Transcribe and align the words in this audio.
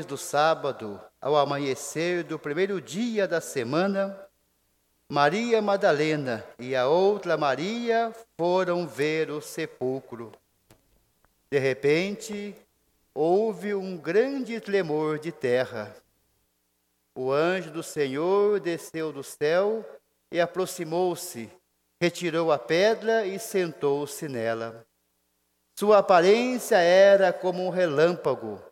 Depois 0.00 0.06
do 0.06 0.16
sábado, 0.16 0.98
ao 1.20 1.36
amanhecer 1.36 2.24
do 2.24 2.38
primeiro 2.38 2.80
dia 2.80 3.28
da 3.28 3.38
semana, 3.38 4.18
Maria 5.06 5.60
Madalena 5.60 6.42
e 6.58 6.74
a 6.74 6.88
outra 6.88 7.36
Maria 7.36 8.10
foram 8.38 8.86
ver 8.86 9.30
o 9.30 9.42
sepulcro. 9.42 10.32
De 11.50 11.58
repente, 11.58 12.54
houve 13.12 13.74
um 13.74 13.94
grande 13.94 14.58
tremor 14.58 15.18
de 15.18 15.30
terra. 15.30 15.94
O 17.14 17.30
anjo 17.30 17.70
do 17.70 17.82
Senhor 17.82 18.58
desceu 18.58 19.12
do 19.12 19.22
céu 19.22 19.84
e 20.32 20.40
aproximou-se, 20.40 21.50
retirou 22.00 22.50
a 22.50 22.58
pedra 22.58 23.26
e 23.26 23.38
sentou-se 23.38 24.26
nela. 24.28 24.86
Sua 25.78 25.98
aparência 25.98 26.76
era 26.76 27.34
como 27.34 27.66
um 27.66 27.68
relâmpago 27.68 28.62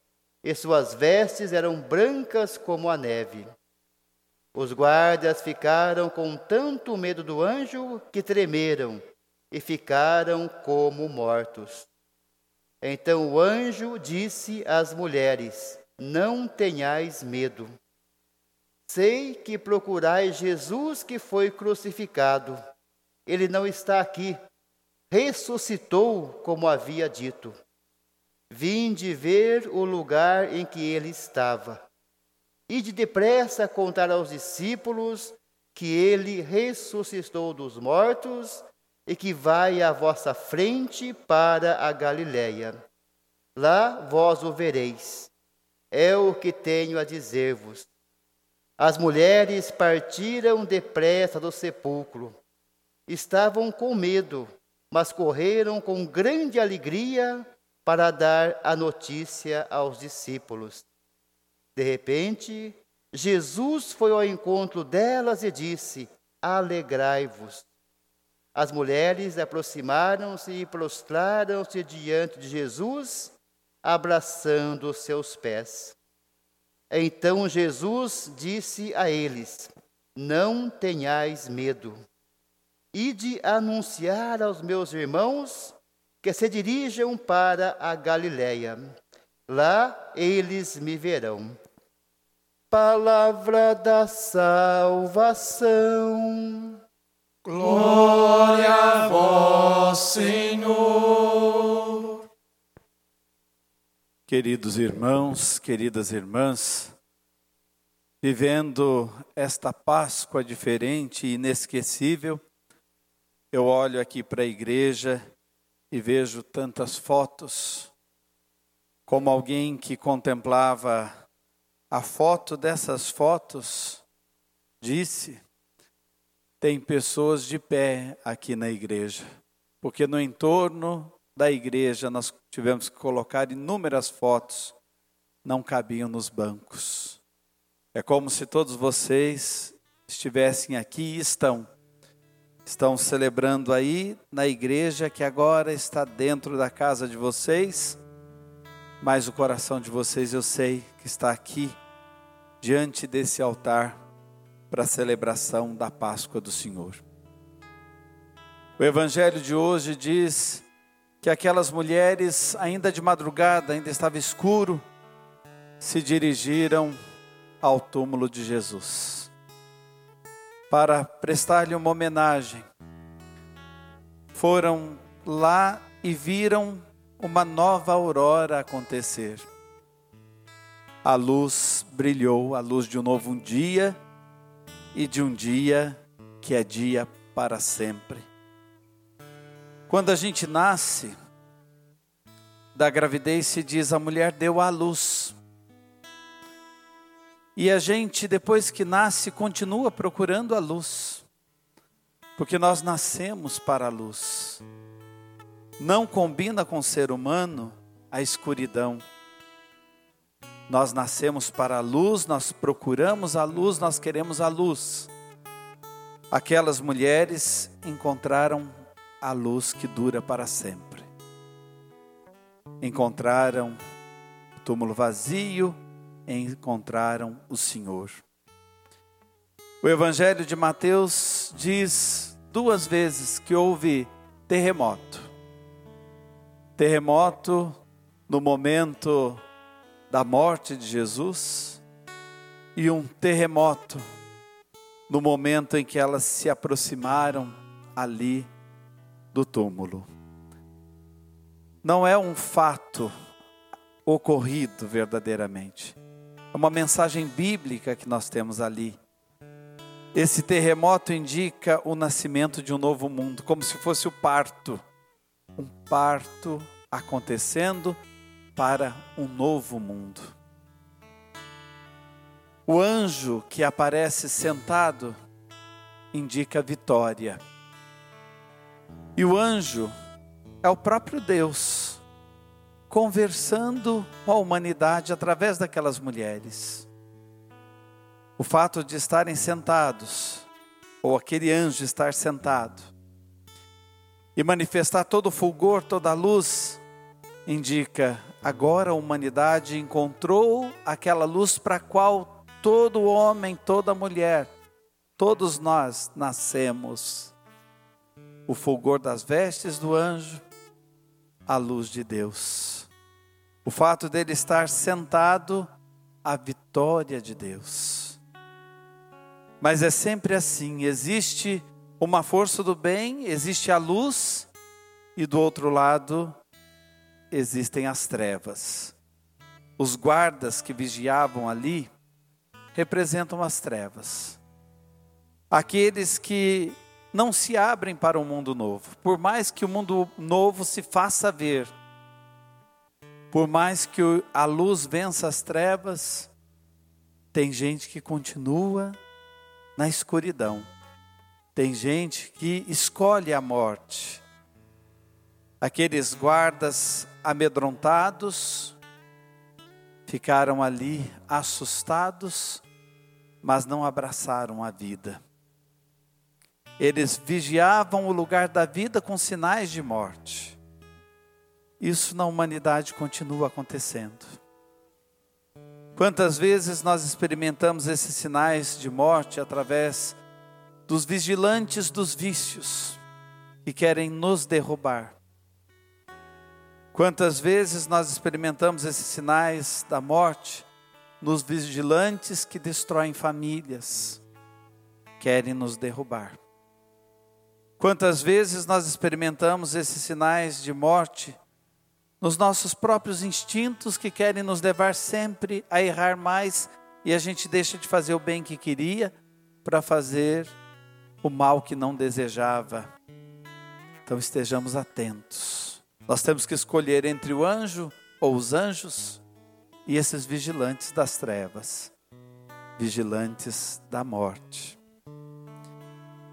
e 0.43 0.55
suas 0.55 0.95
vestes 0.95 1.53
eram 1.53 1.81
brancas 1.81 2.57
como 2.57 2.89
a 2.89 2.97
neve. 2.97 3.47
Os 4.55 4.73
guardas 4.73 5.43
ficaram 5.43 6.09
com 6.09 6.37
tanto 6.37 6.97
medo 6.97 7.23
do 7.23 7.43
anjo 7.43 8.01
que 8.13 8.23
tremeram 8.23 9.03
e 9.53 9.61
ficaram 9.61 10.49
como 10.49 11.09
mortos. 11.09 11.87
Então 12.83 13.33
o 13.33 13.41
anjo 13.41 13.99
disse 13.99 14.65
às 14.67 14.95
mulheres: 14.95 15.79
Não 15.99 16.47
tenhais 16.47 17.23
medo. 17.23 17.69
Sei 18.91 19.35
que 19.35 19.59
procurais 19.59 20.37
Jesus 20.37 21.03
que 21.03 21.19
foi 21.19 21.51
crucificado. 21.51 22.57
Ele 23.27 23.47
não 23.47 23.67
está 23.67 24.01
aqui. 24.01 24.37
Ressuscitou, 25.13 26.33
como 26.45 26.67
havia 26.67 27.09
dito. 27.09 27.55
Vinde 28.51 29.15
ver 29.15 29.69
o 29.69 29.85
lugar 29.85 30.53
em 30.55 30.65
que 30.65 30.81
ele 30.81 31.11
estava. 31.11 31.83
E 32.69 32.81
de 32.81 32.93
depressa 32.93 33.69
contar 33.69 34.11
aos 34.11 34.31
discípulos 34.31 35.35
que 35.75 35.87
ele 35.87 36.41
ressuscitou 36.41 37.55
dos 37.55 37.79
mortos 37.79 38.65
e 39.07 39.15
que 39.15 39.33
vai 39.33 39.81
à 39.81 39.93
vossa 39.93 40.35
frente 40.35 41.13
para 41.13 41.79
a 41.79 41.93
Galiléia. 41.93 42.75
Lá 43.57 44.01
vós 44.09 44.43
o 44.43 44.53
vereis. 44.53 45.31
É 45.91 46.17
o 46.17 46.35
que 46.35 46.53
tenho 46.53 46.99
a 46.99 47.05
dizer-vos. 47.05 47.87
As 48.77 48.99
mulheres 48.99 49.71
partiram 49.71 50.65
depressa 50.65 51.41
do 51.41 51.51
sepulcro. 51.51 52.35
Estavam 53.09 53.73
com 53.73 53.95
medo, 53.95 54.47
mas 54.93 55.13
correram 55.13 55.81
com 55.81 56.07
grande 56.07 56.61
alegria 56.61 57.45
para 57.89 58.11
dar 58.11 58.61
a 58.63 58.77
notícia 58.77 59.67
aos 59.71 59.99
discípulos. 59.99 60.85
De 61.75 61.83
repente, 61.83 62.77
Jesus 63.15 63.95
foi 63.95 64.11
ao 64.11 64.23
encontro 64.23 64.85
delas 64.85 65.43
e 65.43 65.51
disse: 65.51 66.07
Alegrai-vos. 66.43 67.65
As 68.53 68.71
mulheres 68.71 69.39
aproximaram-se 69.39 70.53
e 70.53 70.67
prostraram-se 70.67 71.83
diante 71.83 72.39
de 72.39 72.47
Jesus, 72.47 73.33
abraçando 73.83 74.91
os 74.91 74.99
seus 74.99 75.35
pés. 75.35 75.97
Então 76.93 77.49
Jesus 77.49 78.31
disse 78.37 78.95
a 78.95 79.09
eles: 79.09 79.71
Não 80.15 80.69
tenhais 80.69 81.49
medo. 81.49 81.99
Ide 82.93 83.41
anunciar 83.43 84.43
aos 84.43 84.61
meus 84.61 84.93
irmãos 84.93 85.78
que 86.29 86.33
se 86.35 86.47
dirijam 86.47 87.17
para 87.17 87.75
a 87.81 87.95
Galiléia. 87.95 88.79
Lá 89.49 90.13
eles 90.15 90.79
me 90.79 90.95
verão. 90.95 91.59
Palavra 92.69 93.73
da 93.75 94.07
salvação. 94.07 95.67
Glória 97.43 98.75
a 98.75 99.09
vós, 99.09 99.99
Senhor. 100.01 100.69
Queridos 104.27 104.77
irmãos, 104.77 105.59
queridas 105.59 106.13
irmãs, 106.13 106.95
vivendo 108.23 109.11
esta 109.35 109.73
Páscoa 109.73 110.45
diferente 110.45 111.27
e 111.27 111.37
inesquecível, 111.37 112.39
eu 113.51 113.65
olho 113.65 113.99
aqui 113.99 114.23
para 114.23 114.43
a 114.43 114.47
igreja 114.47 115.27
e 115.91 116.01
vejo 116.01 116.43
tantas 116.43 116.97
fotos, 116.97 117.93
como 119.07 119.31
alguém 119.31 119.77
que 119.77 119.97
contemplava 119.97 121.29
a 121.91 122.03
foto 122.03 122.57
dessas 122.57 123.09
fotos, 123.09 124.05
disse: 124.83 125.41
tem 126.61 126.81
pessoas 126.81 127.45
de 127.45 127.59
pé 127.59 128.19
aqui 128.25 128.55
na 128.55 128.69
igreja, 128.69 129.25
porque 129.81 130.07
no 130.07 130.21
entorno 130.21 131.13
da 131.37 131.51
igreja 131.51 132.11
nós 132.11 132.35
tivemos 132.51 132.89
que 132.89 132.97
colocar 132.97 133.51
inúmeras 133.51 134.11
fotos, 134.11 134.75
não 135.45 135.63
cabiam 135.63 136.09
nos 136.09 136.29
bancos. 136.29 137.23
É 137.95 138.03
como 138.03 138.29
se 138.29 138.45
todos 138.45 138.75
vocês 138.75 139.75
estivessem 140.09 140.77
aqui 140.77 141.17
e 141.17 141.19
estão 141.19 141.67
estão 142.69 142.99
celebrando 142.99 143.73
aí 143.73 144.15
na 144.31 144.47
igreja 144.47 145.09
que 145.09 145.25
agora 145.25 145.73
está 145.73 146.05
dentro 146.05 146.59
da 146.59 146.69
casa 146.69 147.09
de 147.09 147.17
vocês, 147.17 147.99
mas 149.03 149.27
o 149.27 149.33
coração 149.33 149.81
de 149.81 149.91
vocês 149.91 150.35
eu 150.35 150.43
sei 150.43 150.85
que 150.99 151.07
está 151.07 151.31
aqui, 151.31 151.71
diante 152.61 153.07
desse 153.07 153.41
altar, 153.41 153.99
para 154.69 154.83
a 154.83 154.87
celebração 154.87 155.75
da 155.75 155.91
Páscoa 155.91 156.43
do 156.43 156.53
Senhor. 156.53 156.95
O 158.79 158.85
Evangelho 158.85 159.41
de 159.41 159.55
hoje 159.55 159.97
diz 159.97 160.63
que 161.23 161.31
aquelas 161.31 161.71
mulheres, 161.71 162.55
ainda 162.57 162.93
de 162.93 163.01
madrugada, 163.01 163.73
ainda 163.73 163.89
estava 163.89 164.19
escuro, 164.19 164.79
se 165.79 166.03
dirigiram 166.03 166.93
ao 167.63 167.81
túmulo 167.81 168.29
de 168.29 168.45
Jesus 168.45 169.28
para 170.71 171.05
prestar-lhe 171.05 171.75
uma 171.75 171.91
homenagem. 171.91 172.63
Foram 174.33 174.99
lá 175.27 175.81
e 176.03 176.15
viram 176.15 176.81
uma 177.19 177.45
nova 177.45 177.93
aurora 177.93 178.61
acontecer. 178.61 179.41
A 181.05 181.15
luz 181.15 181.85
brilhou, 181.93 182.55
a 182.55 182.61
luz 182.61 182.87
de 182.87 182.99
um 182.99 183.03
novo 183.03 183.35
dia 183.37 183.97
e 184.95 185.07
de 185.07 185.23
um 185.23 185.33
dia 185.33 185.99
que 186.41 186.55
é 186.55 186.63
dia 186.63 187.07
para 187.35 187.59
sempre. 187.59 188.19
Quando 189.89 190.11
a 190.11 190.17
gente 190.17 190.47
nasce, 190.47 191.17
da 192.77 192.91
gravidez 192.91 193.47
se 193.47 193.63
diz 193.63 193.93
a 193.93 193.99
mulher 193.99 194.33
deu 194.33 194.61
à 194.61 194.69
luz. 194.69 195.35
E 197.61 197.73
a 197.73 197.81
gente, 197.81 198.29
depois 198.29 198.71
que 198.71 198.85
nasce, 198.85 199.33
continua 199.33 199.91
procurando 199.91 200.55
a 200.55 200.61
luz, 200.61 201.25
porque 202.37 202.57
nós 202.57 202.83
nascemos 202.83 203.59
para 203.59 203.87
a 203.87 203.89
luz. 203.89 204.63
Não 205.81 206.07
combina 206.07 206.65
com 206.65 206.79
o 206.79 206.83
ser 206.85 207.11
humano 207.11 207.73
a 208.13 208.23
escuridão. 208.23 208.99
Nós 210.71 210.93
nascemos 210.93 211.51
para 211.51 211.79
a 211.79 211.81
luz, 211.81 212.29
nós 212.29 212.53
procuramos 212.53 213.35
a 213.35 213.43
luz, 213.43 213.81
nós 213.81 213.99
queremos 213.99 214.41
a 214.41 214.47
luz. 214.47 215.09
Aquelas 216.31 216.81
mulheres 216.81 217.73
encontraram 217.85 218.73
a 219.21 219.33
luz 219.33 219.73
que 219.73 219.89
dura 219.89 220.23
para 220.23 220.47
sempre. 220.47 221.03
Encontraram 222.81 223.77
o 224.57 224.61
túmulo 224.61 224.95
vazio, 224.95 225.75
encontraram 226.29 227.41
o 227.49 227.57
Senhor. 227.57 228.11
O 229.83 229.89
Evangelho 229.89 230.45
de 230.45 230.55
Mateus 230.55 231.55
diz 231.57 232.39
duas 232.53 232.87
vezes 232.87 233.39
que 233.39 233.55
houve 233.55 234.07
terremoto. 234.47 235.21
Terremoto 236.77 237.75
no 238.29 238.41
momento 238.41 239.41
da 240.11 240.23
morte 240.23 240.77
de 240.77 240.87
Jesus 240.87 241.83
e 242.77 242.91
um 242.91 243.05
terremoto 243.07 243.99
no 245.09 245.21
momento 245.21 245.77
em 245.77 245.85
que 245.85 245.99
elas 245.99 246.25
se 246.25 246.51
aproximaram 246.51 247.53
ali 247.97 248.47
do 249.33 249.45
túmulo. 249.45 250.07
Não 251.83 252.07
é 252.07 252.19
um 252.19 252.35
fato 252.35 253.11
ocorrido 254.05 254.87
verdadeiramente. 254.87 255.95
Uma 256.59 256.71
mensagem 256.71 257.25
bíblica 257.25 257.95
que 257.95 258.09
nós 258.09 258.29
temos 258.29 258.61
ali. 258.61 258.99
Esse 260.13 260.43
terremoto 260.43 261.13
indica 261.13 261.81
o 261.85 261.95
nascimento 261.95 262.61
de 262.61 262.75
um 262.75 262.79
novo 262.79 263.09
mundo, 263.09 263.45
como 263.45 263.63
se 263.63 263.79
fosse 263.79 264.09
o 264.09 264.11
parto. 264.11 264.81
Um 265.57 265.65
parto 265.89 266.61
acontecendo 266.91 267.97
para 268.57 268.93
um 269.17 269.29
novo 269.29 269.79
mundo. 269.79 270.21
O 272.67 272.81
anjo 272.81 273.45
que 273.49 273.63
aparece 273.63 274.29
sentado 274.29 275.15
indica 276.13 276.61
vitória. 276.61 277.39
E 279.17 279.25
o 279.25 279.39
anjo 279.39 279.89
é 280.61 280.69
o 280.69 280.77
próprio 280.77 281.21
Deus 281.21 281.88
conversando 282.89 284.05
com 284.25 284.33
a 284.33 284.37
humanidade 284.37 285.13
através 285.13 285.59
daquelas 285.59 285.99
mulheres. 285.99 286.89
O 288.39 288.45
fato 288.45 288.83
de 288.83 288.97
estarem 288.97 289.35
sentados, 289.35 290.47
ou 291.03 291.17
aquele 291.17 291.53
anjo 291.53 291.85
estar 291.85 292.15
sentado, 292.15 292.83
e 294.37 294.45
manifestar 294.45 295.05
todo 295.05 295.27
o 295.27 295.33
fulgor, 295.33 295.83
toda 295.83 296.11
a 296.11 296.15
luz, 296.15 296.81
indica 297.47 298.23
agora 298.43 298.91
a 298.91 298.95
humanidade 298.95 299.77
encontrou 299.77 300.73
aquela 300.87 301.25
luz 301.25 301.59
para 301.59 301.77
a 301.77 301.81
qual 301.81 302.45
todo 302.63 303.03
homem, 303.03 303.57
toda 303.57 303.95
mulher, 303.95 304.49
todos 305.17 305.59
nós 305.59 306.11
nascemos. 306.15 307.35
O 308.47 308.55
fulgor 308.55 308.99
das 308.99 309.23
vestes 309.23 309.79
do 309.79 309.95
anjo, 309.95 310.41
a 311.47 311.57
luz 311.57 311.89
de 311.89 312.05
Deus. 312.05 312.68
O 313.69 313.71
fato 313.71 314.09
dele 314.09 314.33
estar 314.33 314.67
sentado, 314.67 315.69
a 316.25 316.37
vitória 316.39 317.21
de 317.21 317.35
Deus. 317.35 318.19
Mas 319.61 319.83
é 319.83 319.91
sempre 319.91 320.35
assim: 320.35 320.85
existe 320.85 321.63
uma 322.01 322.23
força 322.23 322.63
do 322.63 322.75
bem, 322.75 323.27
existe 323.27 323.71
a 323.71 323.77
luz, 323.77 324.49
e 325.15 325.27
do 325.27 325.39
outro 325.39 325.69
lado 325.69 326.35
existem 327.31 327.87
as 327.87 328.07
trevas. 328.07 328.95
Os 329.77 329.97
guardas 329.97 330.63
que 330.63 330.73
vigiavam 330.73 331.47
ali, 331.47 331.91
representam 332.73 333.43
as 333.43 333.61
trevas. 333.61 334.41
Aqueles 335.51 336.17
que 336.17 336.73
não 337.13 337.35
se 337.35 337.55
abrem 337.55 337.95
para 337.95 338.19
o 338.19 338.23
um 338.23 338.25
mundo 338.25 338.55
novo, 338.55 338.97
por 339.03 339.19
mais 339.19 339.51
que 339.51 339.67
o 339.67 339.69
mundo 339.69 340.09
novo 340.17 340.65
se 340.65 340.81
faça 340.81 341.31
ver, 341.31 341.69
por 343.31 343.47
mais 343.47 343.85
que 343.85 344.03
a 344.33 344.45
luz 344.45 344.87
vença 344.87 345.29
as 345.29 345.43
trevas, 345.43 346.31
tem 347.33 347.53
gente 347.53 347.89
que 347.89 348.01
continua 348.01 348.93
na 349.77 349.87
escuridão, 349.89 350.65
tem 351.55 351.75
gente 351.75 352.33
que 352.33 352.65
escolhe 352.69 353.33
a 353.33 353.41
morte. 353.41 354.23
Aqueles 355.61 356.15
guardas 356.15 357.07
amedrontados 357.23 358.77
ficaram 360.07 360.63
ali 360.63 361.13
assustados, 361.29 362.63
mas 363.43 363.67
não 363.67 363.85
abraçaram 363.85 364.65
a 364.65 364.71
vida. 364.71 365.23
Eles 366.81 367.21
vigiavam 367.23 368.07
o 368.07 368.13
lugar 368.13 368.49
da 368.49 368.65
vida 368.65 369.03
com 369.03 369.19
sinais 369.19 369.71
de 369.71 369.83
morte. 369.83 370.58
Isso 371.81 372.17
na 372.17 372.27
humanidade 372.27 372.95
continua 372.95 373.47
acontecendo. 373.47 374.27
Quantas 375.97 376.39
vezes 376.39 376.83
nós 376.83 377.05
experimentamos 377.05 377.87
esses 377.87 378.15
sinais 378.15 378.79
de 378.79 378.89
morte 378.89 379.41
através 379.41 380.15
dos 380.87 381.05
vigilantes 381.05 381.91
dos 381.91 382.15
vícios 382.15 382.99
que 383.65 383.73
querem 383.73 384.09
nos 384.09 384.47
derrubar? 384.47 385.15
Quantas 386.93 387.39
vezes 387.39 387.87
nós 387.87 388.11
experimentamos 388.11 388.85
esses 388.85 389.07
sinais 389.07 389.85
da 389.89 390.01
morte 390.01 390.65
nos 391.21 391.43
vigilantes 391.43 392.45
que 392.45 392.59
destroem 392.59 393.13
famílias, 393.13 394.23
querem 395.19 395.53
nos 395.53 395.77
derrubar. 395.77 396.39
Quantas 397.77 398.23
vezes 398.23 398.67
nós 398.67 398.87
experimentamos 398.87 399.75
esses 399.75 400.03
sinais 400.03 400.63
de 400.63 400.73
morte 400.73 401.37
nos 402.21 402.37
nossos 402.37 402.75
próprios 402.75 403.23
instintos 403.23 403.97
que 403.97 404.11
querem 404.11 404.43
nos 404.43 404.61
levar 404.61 404.95
sempre 404.95 405.65
a 405.71 405.81
errar 405.81 406.17
mais 406.17 406.69
e 407.05 407.15
a 407.15 407.19
gente 407.19 407.49
deixa 407.49 407.79
de 407.79 407.87
fazer 407.87 408.15
o 408.15 408.19
bem 408.19 408.43
que 408.43 408.57
queria 408.57 409.13
para 409.63 409.81
fazer 409.81 410.49
o 411.23 411.31
mal 411.31 411.63
que 411.63 411.77
não 411.77 411.95
desejava. 411.95 412.93
Então 414.03 414.19
estejamos 414.19 414.75
atentos. 414.75 415.83
Nós 416.07 416.23
temos 416.23 416.47
que 416.47 416.55
escolher 416.55 417.05
entre 417.05 417.33
o 417.33 417.45
anjo 417.45 417.93
ou 418.21 418.35
os 418.35 418.53
anjos 418.53 419.23
e 419.87 419.97
esses 419.97 420.25
vigilantes 420.25 420.91
das 420.93 421.19
trevas, 421.19 421.93
vigilantes 422.79 423.81
da 423.91 424.03
morte. 424.03 424.79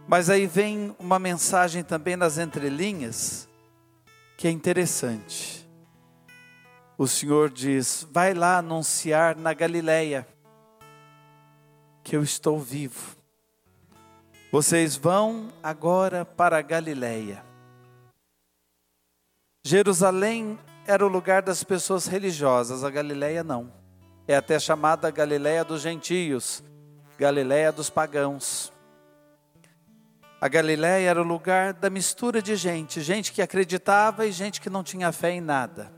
Mas 0.08 0.30
aí 0.30 0.46
vem 0.46 0.96
uma 1.00 1.18
mensagem 1.18 1.84
também 1.84 2.16
nas 2.16 2.38
entrelinhas 2.38 3.50
que 4.38 4.48
é 4.48 4.52
interessante. 4.52 5.65
O 6.98 7.08
Senhor 7.08 7.50
diz: 7.50 8.08
Vai 8.12 8.34
lá 8.34 8.58
anunciar 8.58 9.36
na 9.36 9.54
Galileia 9.54 10.28
que 12.04 12.16
eu 12.16 12.24
estou 12.24 12.60
vivo. 12.60 13.18
Vocês 14.52 14.96
vão 14.96 15.50
agora 15.62 16.24
para 16.24 16.60
a 16.60 16.62
Galileia. 16.62 17.44
Jerusalém 19.64 20.58
era 20.86 21.04
o 21.04 21.10
lugar 21.10 21.42
das 21.42 21.64
pessoas 21.64 22.06
religiosas, 22.06 22.84
a 22.84 22.90
Galileia 22.90 23.44
não. 23.44 23.74
É 24.28 24.36
até 24.36 24.60
chamada 24.60 25.10
Galileia 25.10 25.66
dos 25.66 25.82
gentios, 25.82 26.64
Galileia 27.18 27.72
dos 27.72 27.90
pagãos. 27.90 28.72
A 30.40 30.48
Galileia 30.48 31.10
era 31.10 31.22
o 31.22 31.26
lugar 31.26 31.74
da 31.74 31.90
mistura 31.90 32.42
de 32.42 32.56
gente, 32.56 33.02
gente 33.02 33.34
que 33.34 33.42
acreditava 33.42 34.28
e 34.28 34.32
gente 34.32 34.62
que 34.62 34.70
não 34.70 34.84
tinha 34.84 35.12
fé 35.12 35.32
em 35.32 35.42
nada. 35.42 35.92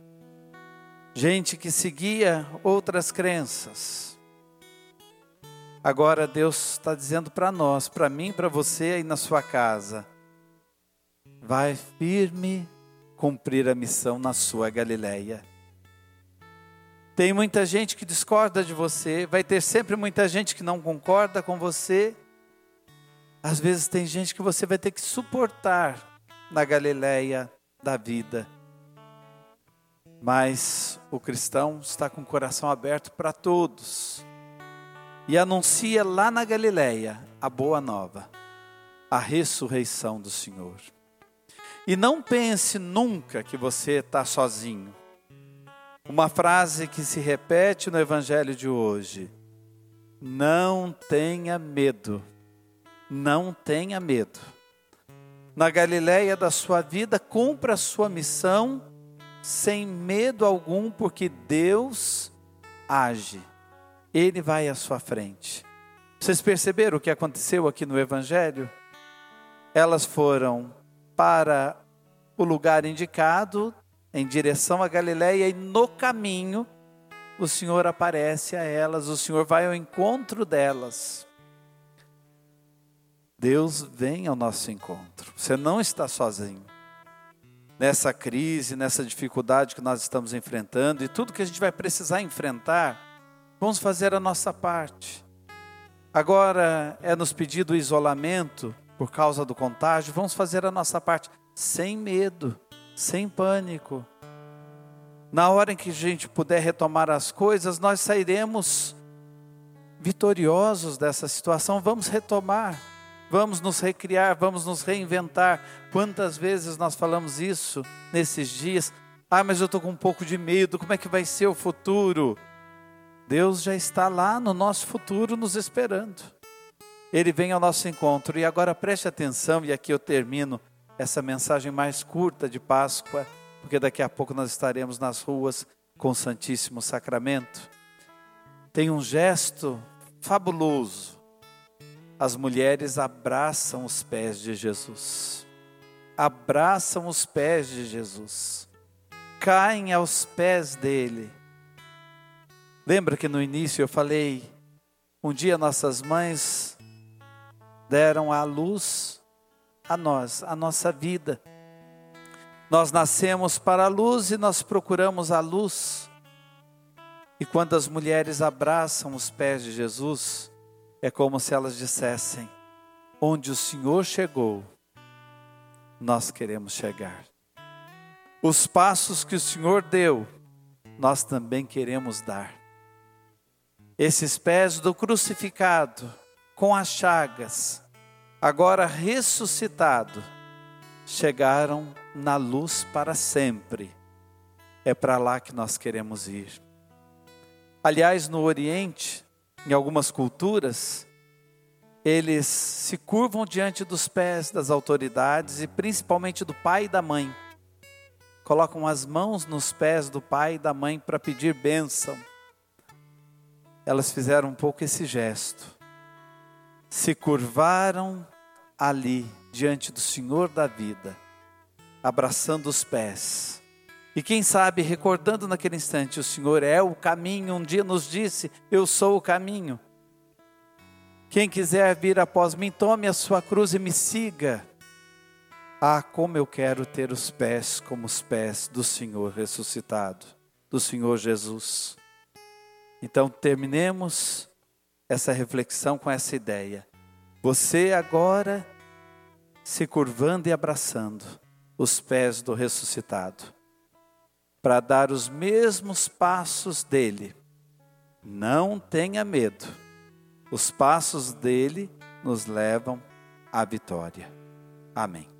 Gente 1.17 1.57
que 1.57 1.71
seguia 1.71 2.45
outras 2.61 3.11
crenças. 3.11 4.19
Agora 5.83 6.27
Deus 6.27 6.73
está 6.73 6.93
dizendo 6.93 7.31
para 7.31 7.51
nós, 7.51 7.89
para 7.89 8.07
mim, 8.07 8.31
para 8.31 8.47
você 8.47 8.83
aí 8.97 9.03
na 9.03 9.17
sua 9.17 9.41
casa, 9.41 10.05
vai 11.41 11.73
firme 11.73 12.69
cumprir 13.15 13.67
a 13.67 13.73
missão 13.73 14.19
na 14.19 14.31
sua 14.31 14.69
Galileia. 14.69 15.43
Tem 17.15 17.33
muita 17.33 17.65
gente 17.65 17.97
que 17.97 18.05
discorda 18.05 18.63
de 18.63 18.75
você, 18.75 19.25
vai 19.25 19.43
ter 19.43 19.59
sempre 19.59 19.95
muita 19.95 20.27
gente 20.27 20.55
que 20.55 20.61
não 20.61 20.79
concorda 20.79 21.41
com 21.41 21.57
você. 21.57 22.15
Às 23.41 23.59
vezes 23.59 23.87
tem 23.87 24.05
gente 24.05 24.35
que 24.35 24.41
você 24.43 24.67
vai 24.67 24.77
ter 24.77 24.91
que 24.91 25.01
suportar 25.01 26.19
na 26.51 26.63
Galileia 26.63 27.51
da 27.81 27.97
vida. 27.97 28.47
Mas 30.21 30.99
o 31.11 31.19
cristão 31.19 31.79
está 31.81 32.09
com 32.09 32.21
o 32.21 32.25
coração 32.25 32.69
aberto 32.69 33.11
para 33.11 33.31
todos. 33.31 34.25
E 35.27 35.37
anuncia 35.37 36.03
lá 36.03 36.31
na 36.31 36.43
Galileia 36.43 37.21
a 37.39 37.49
boa 37.49 37.79
nova, 37.79 38.29
a 39.11 39.19
ressurreição 39.19 40.19
do 40.19 40.29
Senhor. 40.29 40.75
E 41.85 41.95
não 41.95 42.21
pense 42.21 42.79
nunca 42.79 43.43
que 43.43 43.55
você 43.55 43.99
está 43.99 44.25
sozinho. 44.25 44.93
Uma 46.09 46.29
frase 46.29 46.87
que 46.87 47.03
se 47.03 47.19
repete 47.19 47.91
no 47.91 47.99
Evangelho 47.99 48.55
de 48.55 48.67
hoje: 48.67 49.31
Não 50.21 50.95
tenha 51.09 51.59
medo, 51.59 52.23
não 53.09 53.53
tenha 53.53 53.99
medo. 53.99 54.39
Na 55.55 55.69
Galileia 55.69 56.35
da 56.37 56.51
sua 56.51 56.81
vida, 56.81 57.19
cumpra 57.19 57.73
a 57.73 57.77
sua 57.77 58.07
missão 58.07 58.81
sem 59.47 59.87
medo 59.87 60.45
algum, 60.45 60.91
porque 60.91 61.29
Deus 61.29 62.29
age, 62.85 63.41
Ele 64.13 64.41
vai 64.41 64.67
à 64.67 64.75
sua 64.75 64.99
frente. 64.99 65.63
Vocês 66.19 66.41
perceberam 66.41 66.97
o 66.97 66.99
que 66.99 67.09
aconteceu 67.09 67.65
aqui 67.65 67.85
no 67.85 67.97
Evangelho? 67.97 68.69
Elas 69.73 70.03
foram 70.03 70.75
para 71.15 71.77
o 72.35 72.43
lugar 72.43 72.83
indicado, 72.83 73.73
em 74.13 74.27
direção 74.27 74.83
a 74.83 74.89
Galiléia, 74.89 75.47
e 75.47 75.53
no 75.53 75.87
caminho 75.87 76.67
o 77.39 77.47
Senhor 77.47 77.87
aparece 77.87 78.57
a 78.57 78.63
elas, 78.63 79.07
o 79.07 79.15
Senhor 79.15 79.45
vai 79.45 79.65
ao 79.65 79.73
encontro 79.73 80.43
delas. 80.43 81.25
Deus 83.39 83.81
vem 83.81 84.27
ao 84.27 84.35
nosso 84.35 84.69
encontro. 84.71 85.31
Você 85.37 85.55
não 85.55 85.79
está 85.79 86.05
sozinho. 86.05 86.65
Nessa 87.79 88.11
crise, 88.11 88.75
nessa 88.75 89.03
dificuldade 89.03 89.75
que 89.75 89.81
nós 89.81 90.01
estamos 90.01 90.33
enfrentando 90.33 91.03
e 91.03 91.07
tudo 91.07 91.31
que 91.31 91.43
a 91.43 91.45
gente 91.45 91.59
vai 91.59 91.71
precisar 91.71 92.21
enfrentar, 92.21 92.99
vamos 93.59 93.77
fazer 93.77 94.15
a 94.15 94.19
nossa 94.19 94.51
parte. 94.51 95.23
Agora 96.11 96.97
é 97.03 97.15
nos 97.15 97.31
pedido 97.31 97.73
o 97.73 97.75
isolamento 97.75 98.73
por 98.97 99.11
causa 99.11 99.45
do 99.45 99.53
contágio, 99.53 100.11
vamos 100.11 100.33
fazer 100.33 100.65
a 100.65 100.71
nossa 100.71 100.99
parte 100.99 101.29
sem 101.53 101.95
medo, 101.95 102.59
sem 102.95 103.29
pânico. 103.29 104.03
Na 105.31 105.49
hora 105.49 105.73
em 105.73 105.75
que 105.75 105.91
a 105.91 105.93
gente 105.93 106.27
puder 106.27 106.59
retomar 106.59 107.11
as 107.11 107.31
coisas, 107.31 107.77
nós 107.77 108.01
sairemos 108.01 108.95
vitoriosos 109.99 110.97
dessa 110.97 111.27
situação, 111.27 111.79
vamos 111.79 112.07
retomar, 112.07 112.79
vamos 113.29 113.61
nos 113.61 113.79
recriar, 113.79 114.35
vamos 114.35 114.65
nos 114.65 114.81
reinventar. 114.81 115.61
Quantas 115.97 116.37
vezes 116.37 116.77
nós 116.77 116.93
falamos 116.93 117.39
isso 117.39 117.81
nesses 118.13 118.49
dias? 118.49 118.93
Ah, 119.31 119.43
mas 119.43 119.59
eu 119.59 119.65
estou 119.65 119.81
com 119.81 119.89
um 119.89 119.95
pouco 119.95 120.23
de 120.23 120.37
medo, 120.37 120.77
como 120.77 120.93
é 120.93 120.97
que 120.97 121.07
vai 121.07 121.25
ser 121.25 121.47
o 121.47 121.55
futuro? 121.55 122.37
Deus 123.27 123.63
já 123.63 123.73
está 123.73 124.07
lá 124.07 124.39
no 124.39 124.53
nosso 124.53 124.85
futuro 124.85 125.35
nos 125.35 125.55
esperando. 125.55 126.21
Ele 127.11 127.31
vem 127.31 127.51
ao 127.51 127.59
nosso 127.59 127.87
encontro. 127.87 128.37
E 128.37 128.45
agora 128.45 128.75
preste 128.75 129.07
atenção, 129.07 129.65
e 129.65 129.73
aqui 129.73 129.91
eu 129.91 129.97
termino 129.97 130.61
essa 130.99 131.19
mensagem 131.19 131.71
mais 131.71 132.03
curta 132.03 132.47
de 132.47 132.59
Páscoa, 132.59 133.25
porque 133.61 133.79
daqui 133.79 134.03
a 134.03 134.07
pouco 134.07 134.35
nós 134.35 134.51
estaremos 134.51 134.99
nas 134.99 135.23
ruas 135.23 135.65
com 135.97 136.09
o 136.09 136.15
Santíssimo 136.15 136.79
Sacramento 136.79 137.71
tem 138.71 138.91
um 138.91 139.01
gesto 139.01 139.81
fabuloso. 140.21 141.19
As 142.19 142.35
mulheres 142.35 142.99
abraçam 142.99 143.83
os 143.83 144.03
pés 144.03 144.39
de 144.39 144.53
Jesus. 144.53 145.46
Abraçam 146.17 147.07
os 147.07 147.25
pés 147.25 147.67
de 147.67 147.85
Jesus. 147.85 148.67
Caem 149.39 149.93
aos 149.93 150.25
pés 150.25 150.75
dele. 150.75 151.31
Lembra 152.85 153.15
que 153.15 153.27
no 153.27 153.41
início 153.41 153.83
eu 153.83 153.87
falei, 153.87 154.49
um 155.23 155.31
dia 155.31 155.57
nossas 155.57 156.01
mães 156.01 156.77
deram 157.89 158.31
a 158.31 158.43
luz 158.43 159.21
a 159.87 159.95
nós, 159.95 160.43
a 160.43 160.55
nossa 160.55 160.91
vida. 160.91 161.41
Nós 162.69 162.91
nascemos 162.91 163.57
para 163.57 163.85
a 163.85 163.87
luz 163.87 164.31
e 164.31 164.37
nós 164.37 164.61
procuramos 164.61 165.31
a 165.31 165.39
luz. 165.39 166.09
E 167.39 167.45
quando 167.45 167.75
as 167.75 167.87
mulheres 167.87 168.41
abraçam 168.41 169.13
os 169.13 169.29
pés 169.29 169.63
de 169.63 169.71
Jesus, 169.71 170.51
é 171.01 171.09
como 171.09 171.39
se 171.39 171.53
elas 171.53 171.77
dissessem: 171.77 172.49
Onde 173.21 173.51
o 173.51 173.55
Senhor 173.55 174.03
chegou, 174.03 174.63
nós 175.99 176.31
queremos 176.31 176.73
chegar. 176.73 177.25
Os 178.41 178.67
passos 178.67 179.23
que 179.23 179.35
o 179.35 179.39
Senhor 179.39 179.81
deu, 179.81 180.27
nós 180.99 181.23
também 181.23 181.65
queremos 181.65 182.21
dar. 182.21 182.53
Esses 183.97 184.37
pés 184.37 184.79
do 184.79 184.93
crucificado, 184.93 186.13
com 186.55 186.75
as 186.75 186.87
chagas, 186.87 187.83
agora 188.39 188.85
ressuscitado, 188.85 190.23
chegaram 191.05 191.93
na 192.13 192.35
luz 192.35 192.85
para 192.93 193.15
sempre. 193.15 193.95
É 194.85 194.93
para 194.93 195.17
lá 195.17 195.39
que 195.39 195.53
nós 195.53 195.77
queremos 195.77 196.27
ir. 196.27 196.61
Aliás, 197.83 198.27
no 198.27 198.41
Oriente, 198.41 199.25
em 199.65 199.73
algumas 199.73 200.11
culturas, 200.11 201.06
eles 202.07 202.45
se 202.45 202.97
curvam 202.97 203.45
diante 203.45 203.83
dos 203.83 204.07
pés 204.07 204.49
das 204.51 204.69
autoridades 204.69 205.61
e 205.61 205.67
principalmente 205.67 206.45
do 206.45 206.53
pai 206.53 206.85
e 206.85 206.87
da 206.87 207.01
mãe. 207.01 207.33
Colocam 208.43 208.87
as 208.87 209.05
mãos 209.05 209.45
nos 209.45 209.73
pés 209.73 210.09
do 210.09 210.21
pai 210.21 210.55
e 210.55 210.59
da 210.59 210.73
mãe 210.73 210.97
para 210.97 211.19
pedir 211.19 211.53
bênção. 211.53 212.17
Elas 213.85 214.11
fizeram 214.11 214.49
um 214.49 214.55
pouco 214.55 214.83
esse 214.83 215.05
gesto. 215.05 215.65
Se 216.89 217.13
curvaram 217.13 218.25
ali 218.79 219.25
diante 219.51 219.91
do 219.91 219.99
Senhor 219.99 220.47
da 220.47 220.65
vida, 220.65 221.17
abraçando 222.01 222.67
os 222.67 222.85
pés 222.85 223.61
e 224.17 224.23
quem 224.23 224.41
sabe, 224.41 224.81
recordando 224.81 225.47
naquele 225.47 225.75
instante, 225.75 226.19
o 226.19 226.23
Senhor 226.23 226.63
é 226.63 226.81
o 226.81 226.95
caminho, 226.95 227.53
um 227.53 227.61
dia 227.61 227.83
nos 227.83 228.09
disse: 228.09 228.49
Eu 228.71 228.87
sou 228.87 229.15
o 229.15 229.21
caminho. 229.21 229.79
Quem 231.29 231.49
quiser 231.49 231.95
vir 231.95 232.19
após 232.19 232.55
mim, 232.55 232.71
tome 232.71 233.07
a 233.07 233.13
sua 233.13 233.41
cruz 233.41 233.73
e 233.73 233.79
me 233.79 233.91
siga. 233.91 234.65
Ah, 235.79 236.01
como 236.01 236.37
eu 236.37 236.47
quero 236.47 236.85
ter 236.85 237.11
os 237.11 237.29
pés 237.29 237.79
como 237.79 238.05
os 238.05 238.21
pés 238.21 238.67
do 238.67 238.83
Senhor 238.83 239.31
ressuscitado, 239.31 240.25
do 240.69 240.79
Senhor 240.79 241.17
Jesus. 241.17 241.95
Então, 243.01 243.29
terminemos 243.29 244.49
essa 245.07 245.31
reflexão 245.31 245.97
com 245.97 246.09
essa 246.09 246.35
ideia. 246.35 246.87
Você 247.43 247.93
agora 247.93 248.65
se 249.63 249.85
curvando 249.85 250.49
e 250.49 250.51
abraçando 250.51 251.23
os 251.77 251.99
pés 251.99 252.41
do 252.41 252.53
ressuscitado 252.53 253.53
para 254.61 254.79
dar 254.79 255.11
os 255.11 255.29
mesmos 255.29 256.07
passos 256.07 256.83
dele. 256.83 257.35
Não 258.23 258.79
tenha 258.79 259.23
medo. 259.23 259.65
Os 260.51 260.71
passos 260.71 261.33
dele 261.33 261.89
nos 262.23 262.45
levam 262.45 263.01
à 263.51 263.65
vitória. 263.65 264.31
Amém. 264.95 265.36